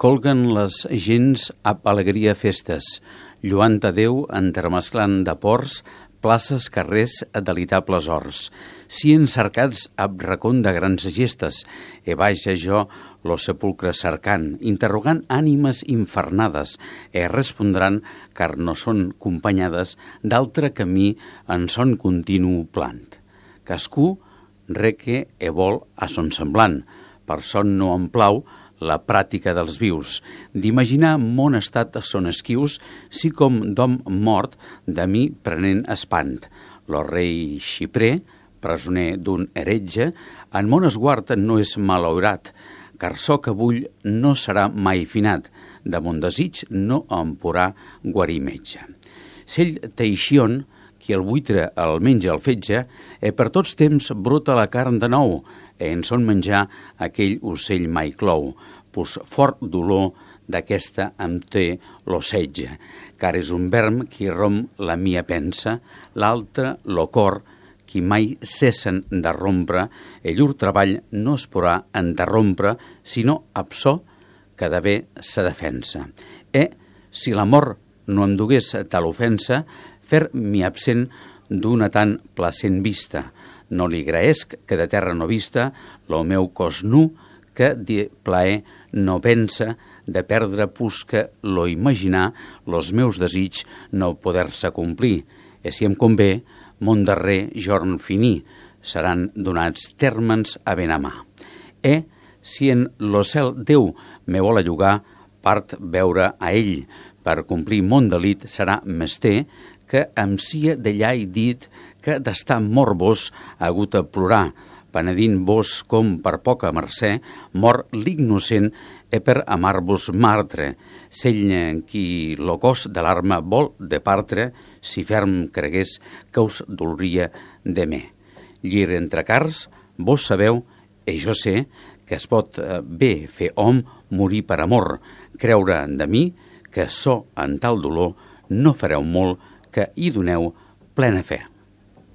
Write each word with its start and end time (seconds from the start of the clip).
Colguen 0.00 0.48
les 0.56 0.82
gens 1.04 1.50
ab 1.68 1.84
alegria 1.86 2.32
festes, 2.34 2.86
lluant 3.44 3.76
a 3.84 3.90
Déu 3.92 4.22
entremesclant 4.32 5.20
de 5.26 5.34
ports, 5.38 5.82
places, 6.24 6.68
carrers, 6.72 7.18
delitables 7.34 8.08
horts. 8.08 8.46
Si 8.88 9.12
encercats 9.12 9.84
ab 10.00 10.22
racon 10.22 10.62
de 10.64 10.72
grans 10.72 11.04
gestes, 11.12 11.62
e 12.06 12.16
baixa 12.16 12.54
jo 12.56 12.86
lo 13.22 13.36
sepulcre 13.36 13.92
cercant, 13.92 14.56
interrogant 14.62 15.22
ànimes 15.28 15.82
infernades, 15.84 16.78
e 17.12 17.28
respondran, 17.28 18.00
car 18.32 18.56
no 18.56 18.74
són 18.78 19.10
companyades, 19.18 19.98
d'altre 20.22 20.72
camí 20.72 21.12
en 21.52 21.68
son 21.68 21.98
continu 22.00 22.64
plant. 22.72 23.04
Cascú 23.68 24.16
reque 24.72 25.26
e 25.38 25.52
vol 25.52 25.82
a 25.96 26.08
son 26.08 26.32
semblant, 26.32 26.80
per 27.26 27.42
son 27.46 27.76
no 27.78 27.92
em 27.94 28.08
plau 28.10 28.42
la 28.82 28.98
pràctica 29.06 29.54
dels 29.56 29.78
vius, 29.80 30.20
d'imaginar 30.52 31.14
mon 31.22 31.56
estat 31.58 31.96
son 32.02 32.28
esquius, 32.30 32.78
si 33.10 33.30
com 33.30 33.60
d'hom 33.76 34.00
mort 34.10 34.58
de 34.86 35.06
mi 35.06 35.28
prenent 35.30 35.84
espant. 35.92 36.38
Lo 36.90 37.02
rei 37.06 37.58
Xipré, 37.62 38.16
presoner 38.62 39.16
d'un 39.18 39.48
heretge, 39.54 40.12
en 40.52 40.68
mon 40.68 40.86
esguard 40.86 41.34
no 41.38 41.58
és 41.62 41.76
malaurat, 41.78 42.52
car 42.98 43.16
so 43.18 43.40
que 43.42 43.54
vull 43.54 43.82
no 44.06 44.36
serà 44.38 44.68
mai 44.70 45.06
finat, 45.10 45.48
de 45.82 45.98
mon 45.98 46.20
desig 46.22 46.62
no 46.70 47.02
em 47.10 47.34
podrà 47.38 47.72
guarir 48.04 48.38
metge. 48.44 48.84
Sell 49.46 49.78
teixion, 49.98 50.62
qui 51.02 51.16
el 51.16 51.24
buitre 51.26 51.66
el 51.82 51.98
menja 51.98 52.30
el 52.30 52.42
fetge, 52.44 52.84
e 53.18 53.32
per 53.34 53.50
tots 53.50 53.74
temps 53.74 54.12
bruta 54.14 54.54
la 54.54 54.68
carn 54.70 55.00
de 55.02 55.10
nou, 55.10 55.40
en 55.90 56.04
son 56.04 56.26
menjar 56.26 56.66
aquell 56.98 57.38
ocell 57.42 57.88
mai 57.88 58.12
clou, 58.12 58.52
pos 58.92 59.18
fort 59.24 59.58
dolor 59.60 60.12
d'aquesta 60.52 61.12
em 61.22 61.38
té 61.40 61.64
l'ossetge, 62.10 62.76
car 63.18 63.34
és 63.38 63.50
un 63.54 63.68
verm 63.72 64.04
qui 64.10 64.28
rom 64.30 64.60
la 64.78 64.96
mia 64.96 65.22
pensa, 65.26 65.78
l'altre 66.14 66.76
lo 66.84 67.08
cor, 67.14 67.40
qui 67.86 68.00
mai 68.00 68.32
cessen 68.40 69.02
de 69.10 69.32
rompre, 69.36 69.86
e 70.24 70.32
llur 70.32 70.54
treball 70.58 70.96
no 71.12 71.36
es 71.36 71.46
podrà 71.46 71.76
enderrompre, 71.98 72.76
sinó 73.04 73.42
absó 73.52 74.00
que 74.56 74.68
de 74.72 74.80
bé 74.80 74.96
se 75.20 75.44
defensa. 75.44 76.06
E, 76.52 76.70
si 77.10 77.34
l'amor 77.36 77.76
no 78.08 78.24
em 78.24 78.36
dugués 78.36 78.72
tal 78.90 79.08
ofensa, 79.08 79.62
fer-m'hi 80.08 80.64
absent 80.64 81.06
d'una 81.48 81.90
tan 81.92 82.16
placent 82.36 82.80
vista. 82.84 83.26
No 83.72 83.88
li 83.88 84.02
graesc 84.04 84.58
que 84.68 84.76
de 84.76 84.86
terra 84.92 85.16
no 85.16 85.26
vista 85.30 85.70
lo 86.08 86.22
meu 86.28 86.50
cos 86.52 86.82
nu 86.84 87.08
que 87.56 87.72
de 87.74 88.10
plaer 88.24 88.62
no 88.92 89.20
pensa 89.24 89.76
de 90.06 90.22
perdre 90.24 90.66
pusca 90.68 91.30
lo 91.42 91.66
imaginar 91.68 92.32
los 92.66 92.92
meus 92.92 93.18
desig 93.18 93.64
no 93.90 94.14
poder-se 94.14 94.72
complir. 94.72 95.24
E 95.62 95.70
si 95.70 95.86
em 95.86 95.94
convé, 95.94 96.42
mon 96.82 97.04
darrer 97.06 97.52
jorn 97.54 98.00
finí, 98.02 98.42
seran 98.82 99.30
donats 99.34 99.92
termens 99.94 100.58
a 100.66 100.74
ben 100.74 100.90
a 100.90 100.98
mà. 100.98 101.12
E, 101.82 102.02
si 102.42 102.72
en 102.74 102.88
lo 102.98 103.22
cel 103.22 103.54
Déu 103.62 103.92
me 104.26 104.42
vol 104.42 104.58
allugar, 104.58 105.02
part 105.42 105.76
veure 105.78 106.32
a 106.38 106.50
ell, 106.50 106.82
per 107.22 107.46
complir 107.46 107.82
mon 107.86 108.08
delit 108.10 108.48
serà 108.50 108.80
mester 108.84 109.44
que 109.92 110.06
em 110.16 110.38
sia 110.40 110.72
d'allà 110.80 111.12
i 111.20 111.26
dit 111.28 111.66
que 112.00 112.16
d'estar 112.16 112.62
morbós 112.64 113.26
ha 113.58 113.68
hagut 113.68 113.92
a 113.98 114.00
plorar, 114.08 114.54
penedint 114.92 115.42
vos 115.48 115.82
com 115.88 116.14
per 116.24 116.38
poca 116.44 116.72
mercè, 116.72 117.18
mor 117.60 117.84
l'innocent 117.92 118.70
e 119.12 119.20
per 119.20 119.42
amar-vos 119.44 120.08
martre, 120.16 120.72
sell 121.12 121.82
qui 121.84 122.04
lo 122.40 122.56
cos 122.60 122.86
de 122.88 123.04
l'arma 123.04 123.42
vol 123.44 123.74
de 123.76 124.00
partre, 124.00 124.50
si 124.80 125.04
ferm 125.04 125.50
cregués 125.52 125.98
que 126.32 126.40
us 126.40 126.62
dolria 126.66 127.28
de 127.64 127.86
me. 127.86 128.02
Llir 128.64 128.88
entre 128.96 129.26
cars, 129.28 129.66
vos 129.98 130.24
sabeu, 130.24 130.64
e 131.04 131.18
jo 131.20 131.36
sé, 131.36 131.66
que 132.08 132.16
es 132.16 132.24
pot 132.30 132.56
eh, 132.62 132.80
bé 132.80 133.28
fer 133.28 133.52
hom 133.60 133.82
morir 134.16 134.46
per 134.48 134.62
amor, 134.64 135.00
creure 135.36 135.84
de 135.88 136.08
mi 136.08 136.30
que 136.72 136.88
so 136.88 137.26
en 137.36 137.58
tal 137.60 137.82
dolor 137.84 138.14
no 138.48 138.72
fareu 138.72 139.04
molt 139.04 139.40
que 139.72 139.90
hi 139.96 140.12
doneu 140.14 140.52
plena 140.94 141.24
fe. 141.26 141.51